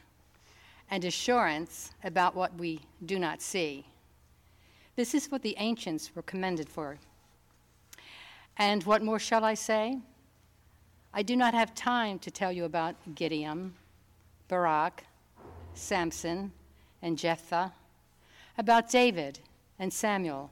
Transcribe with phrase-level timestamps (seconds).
[0.91, 3.85] and assurance about what we do not see.
[4.97, 6.97] This is what the ancients were commended for.
[8.57, 9.99] And what more shall I say?
[11.13, 13.73] I do not have time to tell you about Gideon,
[14.49, 15.05] Barak,
[15.75, 16.51] Samson,
[17.01, 17.71] and Jephthah,
[18.57, 19.39] about David
[19.79, 20.51] and Samuel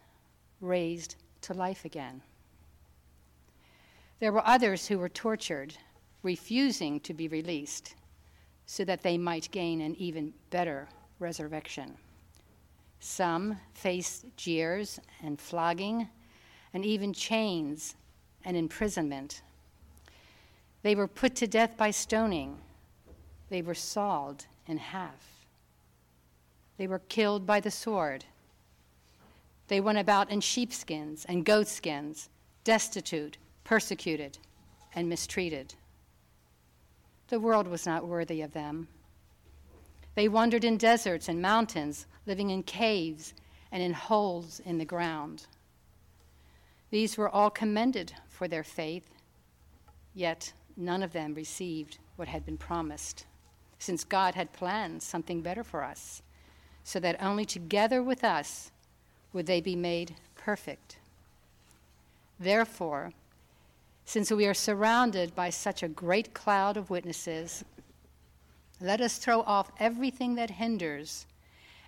[0.61, 2.21] raised to life again.
[4.19, 5.75] There were others who were tortured,
[6.23, 7.95] refusing to be released
[8.67, 10.87] so that they might gain an even better
[11.19, 11.95] resurrection.
[12.99, 16.07] Some faced jeers and flogging,
[16.73, 17.95] and even chains
[18.45, 19.41] and imprisonment.
[20.83, 22.57] They were put to death by stoning.
[23.49, 25.45] They were sawed in half.
[26.77, 28.25] They were killed by the sword.
[29.71, 32.27] They went about in sheepskins and goatskins,
[32.65, 34.37] destitute, persecuted,
[34.93, 35.75] and mistreated.
[37.29, 38.89] The world was not worthy of them.
[40.13, 43.33] They wandered in deserts and mountains, living in caves
[43.71, 45.47] and in holes in the ground.
[46.89, 49.09] These were all commended for their faith,
[50.13, 53.25] yet none of them received what had been promised,
[53.79, 56.21] since God had planned something better for us,
[56.83, 58.69] so that only together with us
[59.33, 60.97] would they be made perfect.
[62.39, 63.13] Therefore,
[64.05, 67.63] since we are surrounded by such a great cloud of witnesses,
[68.81, 71.27] let us throw off everything that hinders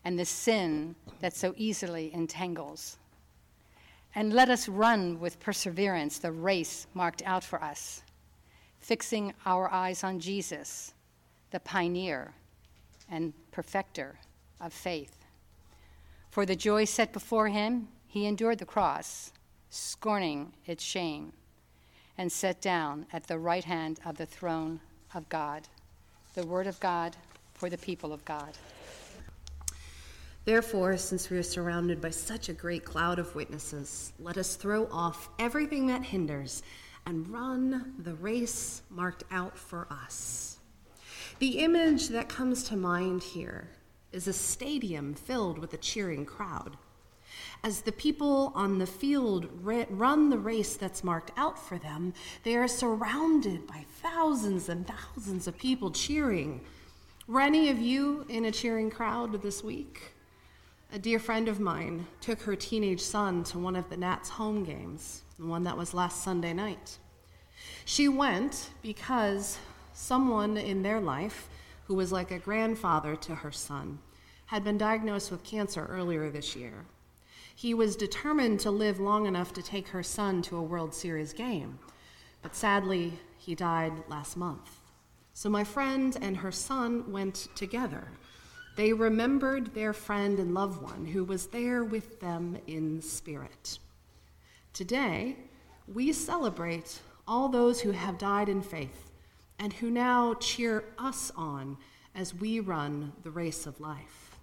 [0.06, 2.98] and the sin that so easily entangles.
[4.16, 8.04] And let us run with perseverance the race marked out for us,
[8.80, 10.94] fixing our eyes on Jesus,
[11.52, 12.34] the pioneer
[13.10, 14.20] and perfecter
[14.62, 15.23] of faith.
[16.34, 19.32] For the joy set before him, he endured the cross,
[19.70, 21.32] scorning its shame,
[22.18, 24.80] and sat down at the right hand of the throne
[25.14, 25.68] of God.
[26.34, 27.16] The word of God
[27.54, 28.58] for the people of God.
[30.44, 34.88] Therefore, since we are surrounded by such a great cloud of witnesses, let us throw
[34.92, 36.64] off everything that hinders
[37.06, 40.58] and run the race marked out for us.
[41.38, 43.70] The image that comes to mind here
[44.14, 46.78] is a stadium filled with a cheering crowd.
[47.64, 52.14] As the people on the field run the race that's marked out for them,
[52.44, 56.62] they are surrounded by thousands and thousands of people cheering.
[57.28, 60.14] Were any of you in a cheering crowd this week?
[60.92, 64.64] A dear friend of mine took her teenage son to one of the Nats home
[64.64, 67.00] games, the one that was last Sunday night.
[67.86, 69.58] She went because
[69.94, 71.48] someone in their life
[71.86, 74.00] who was like a grandfather to her son,
[74.48, 76.86] had been diagnosed with cancer earlier this year.
[77.56, 81.34] He was determined to live long enough to take her son to a World Series
[81.34, 81.80] game,
[82.42, 84.80] but sadly, he died last month.
[85.34, 88.08] So my friend and her son went together.
[88.76, 93.80] They remembered their friend and loved one who was there with them in spirit.
[94.74, 95.38] Today,
[95.88, 99.12] we celebrate all those who have died in faith
[99.60, 101.78] and who now cheer us on
[102.16, 104.38] as we run the race of life.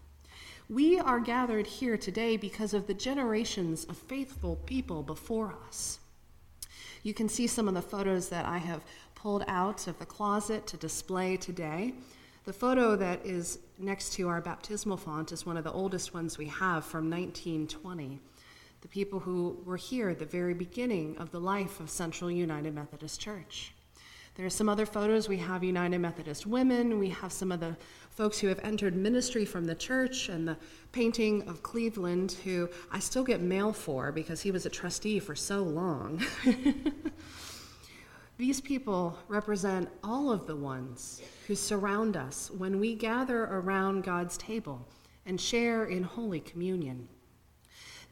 [0.69, 5.99] We are gathered here today because of the generations of faithful people before us.
[7.03, 8.85] You can see some of the photos that I have
[9.15, 11.95] pulled out of the closet to display today.
[12.45, 16.39] The photo that is next to our baptismal font is one of the oldest ones
[16.39, 18.21] we have from 1920.
[18.81, 22.75] The people who were here at the very beginning of the life of Central United
[22.75, 23.73] Methodist Church.
[24.41, 25.29] There are some other photos.
[25.29, 26.99] We have United Methodist Women.
[26.99, 27.77] We have some of the
[28.09, 30.57] folks who have entered ministry from the church and the
[30.93, 35.37] painting of Cleveland, who I still get mail for because he was a trustee for
[35.37, 36.25] so long.
[38.39, 44.39] These people represent all of the ones who surround us when we gather around God's
[44.39, 44.89] table
[45.27, 47.11] and share in Holy Communion.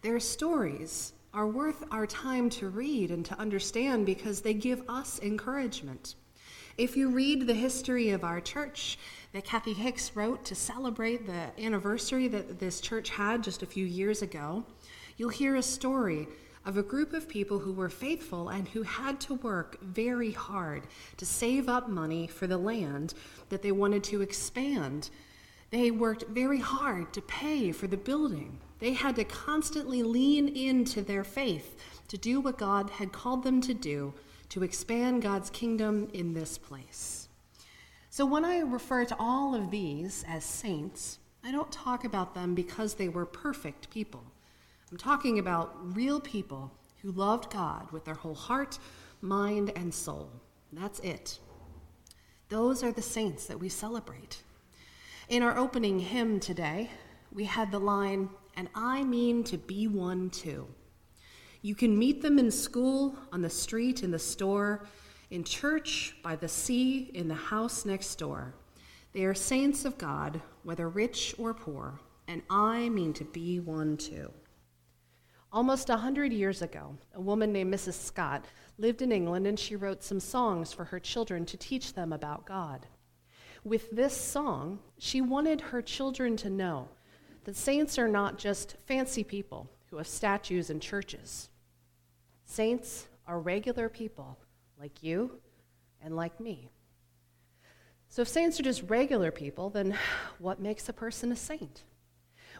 [0.03, 5.21] Their stories are worth our time to read and to understand because they give us
[5.23, 6.15] encouragement.
[6.79, 8.99] If you read the history of our church
[9.33, 13.85] that Kathy Hicks wrote to celebrate the anniversary that this church had just a few
[13.85, 14.65] years ago,
[15.17, 16.29] you'll hear a story
[16.65, 20.83] of a group of people who were faithful and who had to work very hard
[21.17, 23.15] to save up money for the land
[23.49, 25.11] that they wanted to expand.
[25.71, 28.61] They worked very hard to pay for the building.
[28.79, 31.77] They had to constantly lean into their faith
[32.09, 34.15] to do what God had called them to do
[34.51, 37.29] to expand God's kingdom in this place.
[38.11, 42.55] So when I refer to all of these as saints, I don't talk about them
[42.55, 44.25] because they were perfect people.
[44.91, 46.73] I'm talking about real people
[47.03, 48.79] who loved God with their whole heart,
[49.21, 50.31] mind, and soul.
[50.73, 51.39] That's it.
[52.49, 54.43] Those are the saints that we celebrate.
[55.29, 56.91] In our opening hymn today,
[57.33, 60.67] we had the line, and I mean to be one too.
[61.63, 64.85] You can meet them in school, on the street, in the store,
[65.31, 68.57] in church, by the sea, in the house next door.
[69.13, 73.97] They are saints of God, whether rich or poor, and I mean to be one
[73.97, 74.33] too.
[75.53, 77.95] Almost a hundred years ago, a woman named Mrs.
[77.95, 78.45] Scott
[78.77, 82.45] lived in England and she wrote some songs for her children to teach them about
[82.45, 82.87] God.
[83.63, 86.89] With this song, she wanted her children to know
[87.49, 91.49] that saints are not just fancy people who have statues in churches.
[92.45, 94.39] Saints are regular people
[94.79, 95.31] like you
[96.03, 96.69] and like me.
[98.11, 99.97] So, if saints are just regular people, then
[100.39, 101.85] what makes a person a saint?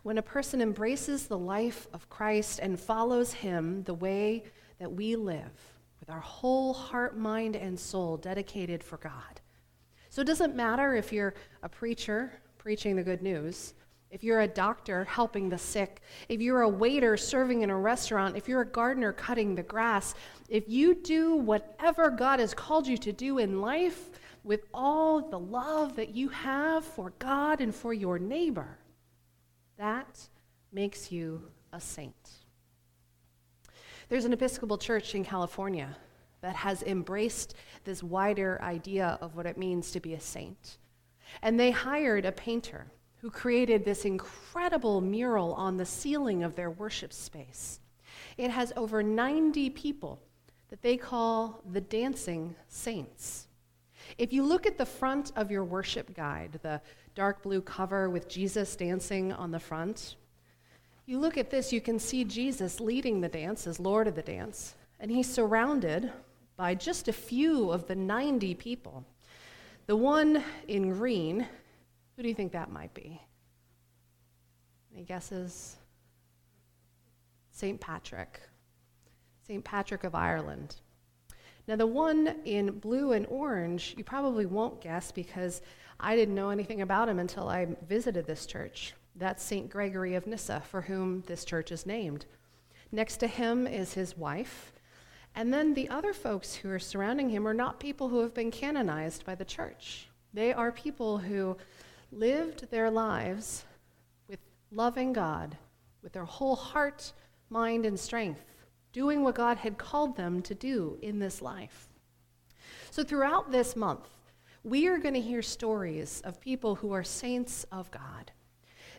[0.05, 4.45] When a person embraces the life of Christ and follows him the way
[4.79, 5.53] that we live,
[6.01, 9.43] with our whole heart, mind, and soul dedicated for God.
[10.09, 13.75] So it doesn't matter if you're a preacher preaching the good news,
[14.11, 18.37] if you're a doctor helping the sick, if you're a waiter serving in a restaurant,
[18.37, 20.15] if you're a gardener cutting the grass,
[20.49, 24.11] if you do whatever God has called you to do in life
[24.45, 28.79] with all the love that you have for God and for your neighbor,
[29.77, 30.19] that
[30.73, 32.31] makes you a saint.
[34.09, 35.97] There's an Episcopal church in California
[36.41, 40.79] that has embraced this wider idea of what it means to be a saint.
[41.43, 42.87] And they hired a painter
[43.21, 47.81] who created this incredible mural on the ceiling of their worship space.
[48.37, 50.21] It has over 90 people
[50.69, 53.47] that they call the Dancing Saints.
[54.17, 56.81] If you look at the front of your worship guide, the
[57.15, 60.17] dark blue cover with Jesus dancing on the front,
[61.07, 64.23] you look at this, you can see Jesus leading the dance as Lord of the
[64.23, 66.13] dance, and he's surrounded
[66.57, 69.05] by just a few of the 90 people.
[69.87, 71.47] The one in green,
[72.19, 73.23] who do you think that might be?
[74.93, 75.77] Any guesses?
[77.53, 77.81] St.
[77.81, 78.41] Patrick.
[79.47, 79.63] St.
[79.63, 80.75] Patrick of Ireland.
[81.69, 85.63] Now, the one in blue and orange, you probably won't guess because
[86.01, 88.95] I didn't know anything about him until I visited this church.
[89.15, 89.71] That's St.
[89.71, 92.27] Gregory of Nyssa, for whom this church is named.
[92.91, 94.73] Next to him is his wife.
[95.37, 98.51] And then the other folks who are surrounding him are not people who have been
[98.51, 100.09] canonized by the church.
[100.35, 101.57] They are people who
[102.11, 103.65] lived their lives
[104.29, 105.57] with loving God,
[106.03, 107.13] with their whole heart,
[107.51, 108.45] mind, and strength
[108.93, 111.89] doing what God had called them to do in this life.
[112.91, 114.09] So, throughout this month,
[114.65, 118.33] we are going to hear stories of people who are saints of God.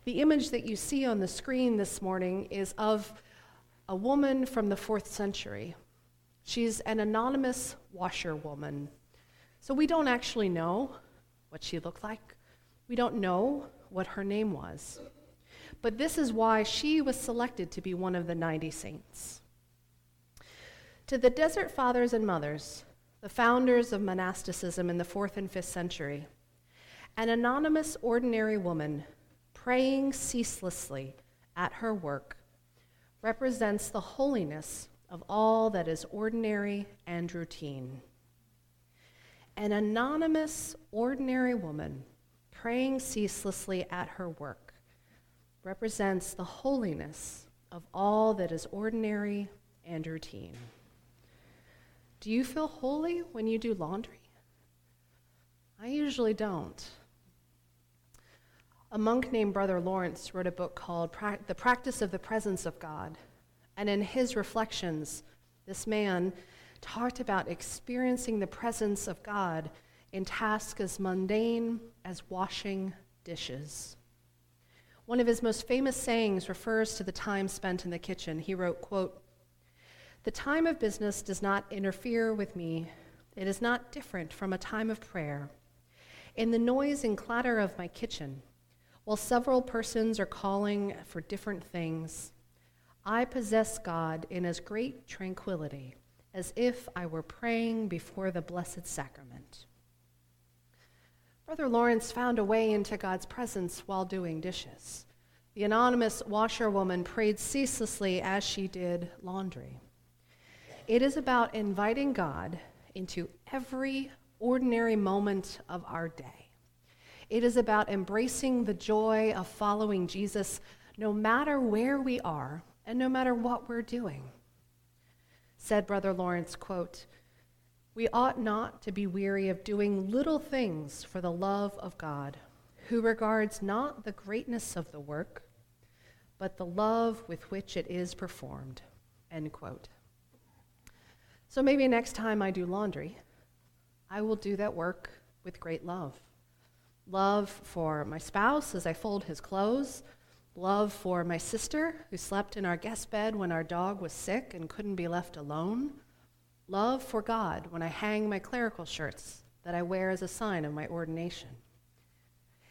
[0.06, 3.12] The image that you see on the screen this morning is of
[3.90, 5.76] a woman from the fourth century.
[6.44, 8.90] She's an anonymous washerwoman.
[9.60, 10.92] So, we don't actually know
[11.50, 12.36] what she looked like,
[12.90, 15.00] we don't know what her name was.
[15.82, 19.42] But this is why she was selected to be one of the 90 saints.
[21.08, 22.84] To the desert fathers and mothers,
[23.22, 26.28] the founders of monasticism in the fourth and fifth century,
[27.16, 29.04] an anonymous ordinary woman
[29.54, 31.16] praying ceaselessly
[31.56, 32.38] at her work
[33.22, 38.02] represents the holiness of all that is ordinary and routine.
[39.58, 42.04] An anonymous, ordinary woman
[42.62, 44.74] praying ceaselessly at her work
[45.64, 49.48] represents the holiness of all that is ordinary
[49.86, 50.56] and routine.
[52.20, 54.20] Do you feel holy when you do laundry?
[55.82, 56.90] I usually don't.
[58.92, 61.16] A monk named Brother Lawrence wrote a book called
[61.48, 63.18] The Practice of the Presence of God.
[63.78, 65.24] And in his reflections,
[65.66, 66.34] this man
[66.82, 69.70] talked about experiencing the presence of God
[70.12, 73.96] in tasks as mundane as washing dishes.
[75.06, 78.40] One of his most famous sayings refers to the time spent in the kitchen.
[78.40, 79.24] He wrote, quote,
[80.24, 82.92] "The time of business does not interfere with me.
[83.36, 85.50] It is not different from a time of prayer.
[86.36, 88.44] In the noise and clatter of my kitchen,
[89.04, 92.32] while several persons are calling for different things,
[93.06, 95.96] I possess God in as great tranquility
[96.34, 99.66] as if I were praying before the Blessed Sacrament.
[101.50, 105.08] Brother Lawrence found a way into God's presence while doing dishes.
[105.56, 109.80] The anonymous washerwoman prayed ceaselessly as she did laundry.
[110.88, 112.60] It is about inviting God
[112.94, 116.52] into every ordinary moment of our day.
[117.32, 120.62] It is about embracing the joy of following Jesus
[121.00, 124.22] no matter where we are and no matter what we're doing.
[125.58, 127.08] Said Brother Lawrence, quote,
[127.96, 132.38] We ought not to be weary of doing little things for the love of God,
[132.88, 135.44] who regards not the greatness of the work,
[136.38, 138.82] but the love with which it is performed.
[139.32, 139.90] End quote.
[141.50, 143.18] So maybe next time I do laundry,
[144.10, 145.10] I will do that work
[145.44, 146.20] with great love.
[147.08, 150.04] Love for my spouse as I fold his clothes,
[150.56, 154.54] love for my sister who slept in our guest bed when our dog was sick
[154.54, 155.94] and couldn't be left alone,
[156.70, 160.66] love for God when I hang my clerical shirts that I wear as a sign
[160.66, 161.50] of my ordination.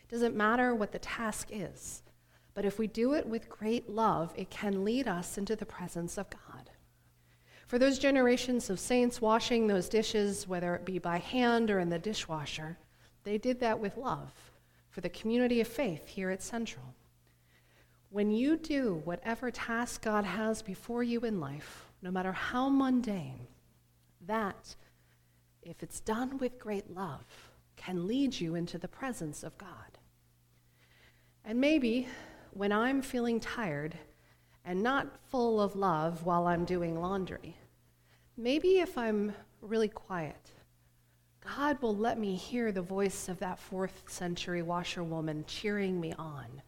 [0.03, 2.03] It doesn't matter what the task is,
[2.55, 6.17] but if we do it with great love, it can lead us into the presence
[6.17, 6.71] of God.
[7.67, 11.91] For those generations of saints washing those dishes, whether it be by hand or in
[11.91, 12.79] the dishwasher,
[13.25, 14.33] they did that with love
[14.89, 16.95] for the community of faith here at Central.
[18.11, 23.47] When you do whatever task God has before you in life, no matter how mundane,
[24.29, 24.77] that,
[25.63, 29.99] if it's done with great love, can lead you into the presence of God.
[31.45, 32.09] And maybe
[32.53, 33.99] when I'm feeling tired
[34.65, 37.57] and not full of love while I'm doing laundry,
[38.37, 40.53] maybe if I'm really quiet,
[41.57, 46.63] God will let me hear the voice of that fourth century washerwoman cheering me on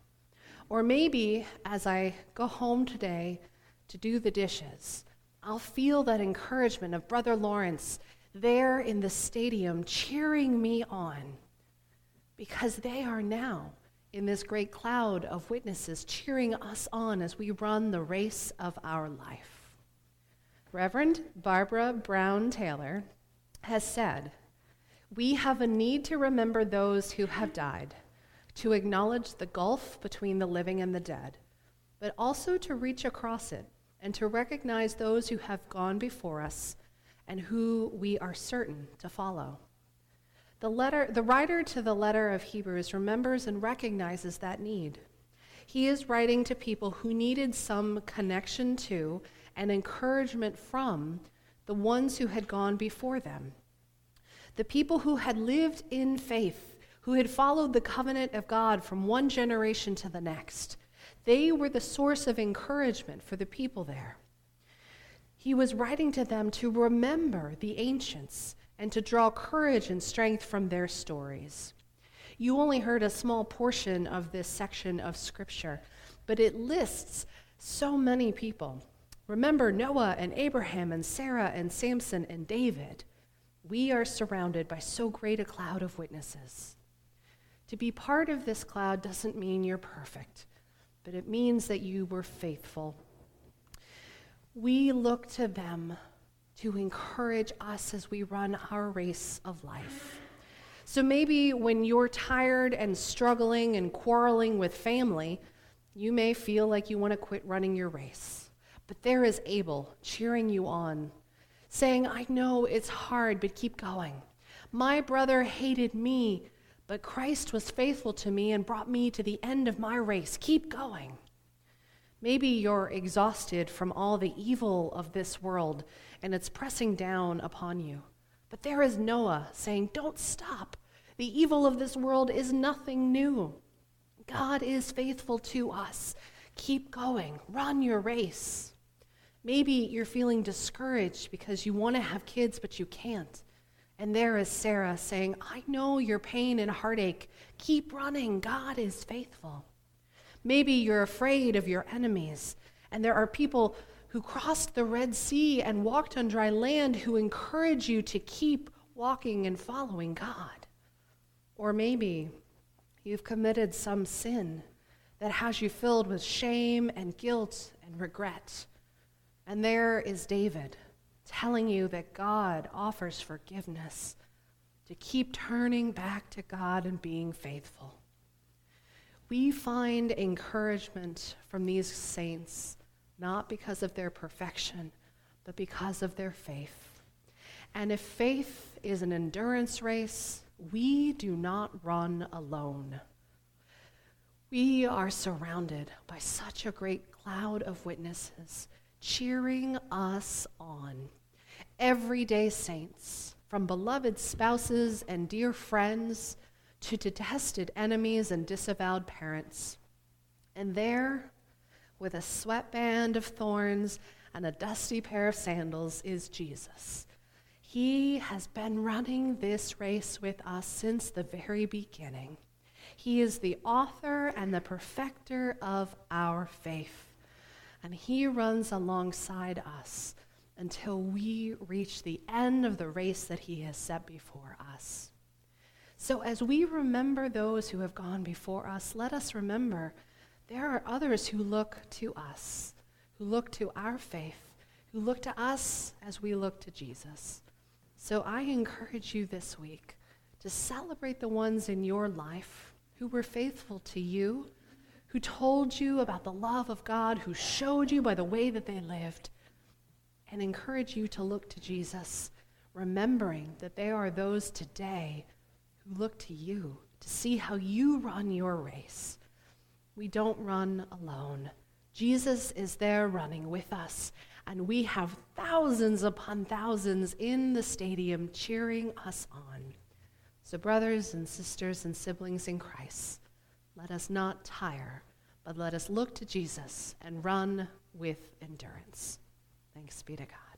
[0.71, 3.41] or maybe as I go home today
[3.89, 5.05] to do the dishes,
[5.43, 7.99] I'll feel that encouragement of Brother Lawrence
[8.35, 11.39] there in the stadium cheering me on
[12.37, 13.73] because they are now
[14.13, 18.79] in this great cloud of witnesses cheering us on as we run the race of
[18.85, 19.71] our life.
[20.73, 23.05] Reverend Barbara Brown Taylor
[23.63, 24.33] has said,
[25.15, 27.95] We have a need to remember those who have died
[28.57, 31.39] to acknowledge the gulf between the living and the dead,
[31.99, 33.65] but also to reach across it
[34.03, 36.77] and to recognize those who have gone before us
[37.29, 39.59] and who we are certain to follow.
[40.61, 44.99] The, letter, the writer to the letter of Hebrews remembers and recognizes that need.
[45.67, 49.23] He is writing to people who needed some connection to
[49.57, 51.21] and encouragement from
[51.67, 53.53] the ones who had gone before them.
[54.57, 56.71] The people who had lived in faith
[57.03, 60.77] who had followed the covenant of God from one generation to the next.
[61.25, 64.17] They were the source of encouragement for the people there.
[65.37, 70.45] He was writing to them to remember the ancients and to draw courage and strength
[70.45, 71.75] from their stories.
[72.39, 75.83] You only heard a small portion of this section of Scripture,
[76.27, 77.27] but it lists
[77.59, 78.83] so many people.
[79.27, 83.05] Remember Noah and Abraham and Sarah and Samson and David.
[83.69, 86.77] We are surrounded by so great a cloud of witnesses.
[87.69, 90.47] To be part of this cloud doesn't mean you're perfect,
[91.11, 92.95] but it means that you were faithful.
[94.55, 95.97] We look to them
[96.59, 100.21] to encourage us as we run our race of life.
[100.85, 105.41] So maybe when you're tired and struggling and quarreling with family,
[105.95, 108.49] you may feel like you want to quit running your race.
[108.87, 111.11] But there is Abel cheering you on,
[111.71, 114.15] saying, I know it's hard, but keep going.
[114.71, 116.51] My brother hated me,
[116.91, 120.37] but Christ was faithful to me and brought me to the end of my race.
[120.41, 121.17] Keep going.
[122.21, 125.85] Maybe you're exhausted from all the evil of this world
[126.21, 128.03] and it's pressing down upon you.
[128.49, 130.77] But there is Noah saying, Don't stop.
[131.17, 133.55] The evil of this world is nothing new.
[134.27, 136.17] God is faithful to us.
[136.57, 137.39] Keep going.
[137.47, 138.73] Run your race.
[139.45, 143.45] Maybe you're feeling discouraged because you want to have kids, but you can't
[144.01, 147.29] And there is Sarah saying, I know your pain and heartache.
[147.59, 148.41] Keep running.
[148.41, 149.67] God is faithful.
[150.43, 152.57] Maybe you're afraid of your enemies,
[152.91, 153.77] and there are people
[154.09, 158.71] who crossed the Red Sea and walked on dry land who encourage you to keep
[158.95, 160.67] walking and following God.
[161.57, 162.31] Or maybe
[163.05, 164.63] you've committed some sin
[165.19, 168.65] that has you filled with shame and guilt and regret.
[169.47, 170.79] And there is David
[171.31, 174.17] telling you that God offers forgiveness,
[174.87, 177.95] to keep turning back to God and being faithful.
[179.29, 182.77] We find encouragement from these saints
[183.21, 184.91] not because of their perfection,
[185.45, 187.03] but because of their faith.
[187.75, 193.01] And if faith is an endurance race, we do not run alone.
[194.51, 198.67] We are surrounded by such a great cloud of witnesses
[199.01, 201.09] cheering us on.
[201.81, 206.37] Everyday saints, from beloved spouses and dear friends
[206.81, 209.79] to detested enemies and disavowed parents.
[210.55, 211.33] And there,
[211.99, 213.99] with a sweatband of thorns
[214.35, 217.07] and a dusty pair of sandals, is Jesus.
[217.63, 222.37] He has been running this race with us since the very beginning.
[222.95, 227.07] He is the author and the perfecter of our faith.
[227.83, 230.15] And He runs alongside us
[230.61, 235.11] until we reach the end of the race that He has set before us.
[235.97, 239.95] So, as we remember those who have gone before us, let us remember
[240.49, 242.75] there are others who look to us,
[243.19, 244.51] who look to our faith,
[244.93, 247.41] who look to us as we look to Jesus.
[247.97, 249.97] So I encourage you this week
[250.41, 254.49] to celebrate the ones in your life who were faithful to you,
[255.07, 258.67] who told you about the love of God, who showed you by the way that
[258.67, 259.31] they lived,
[260.31, 262.31] and encourage you to look to Jesus,
[262.75, 265.27] remembering that there are those today
[265.79, 269.19] who look to you to see how you run your race
[270.01, 271.51] we don't run alone.
[271.93, 274.13] Jesus is there running with us,
[274.47, 279.75] and we have thousands upon thousands in the stadium cheering us on.
[280.43, 283.21] So, brothers and sisters and siblings in Christ,
[283.77, 285.03] let us not tire,
[285.45, 289.19] but let us look to Jesus and run with endurance.
[289.75, 290.50] Thanks be to God.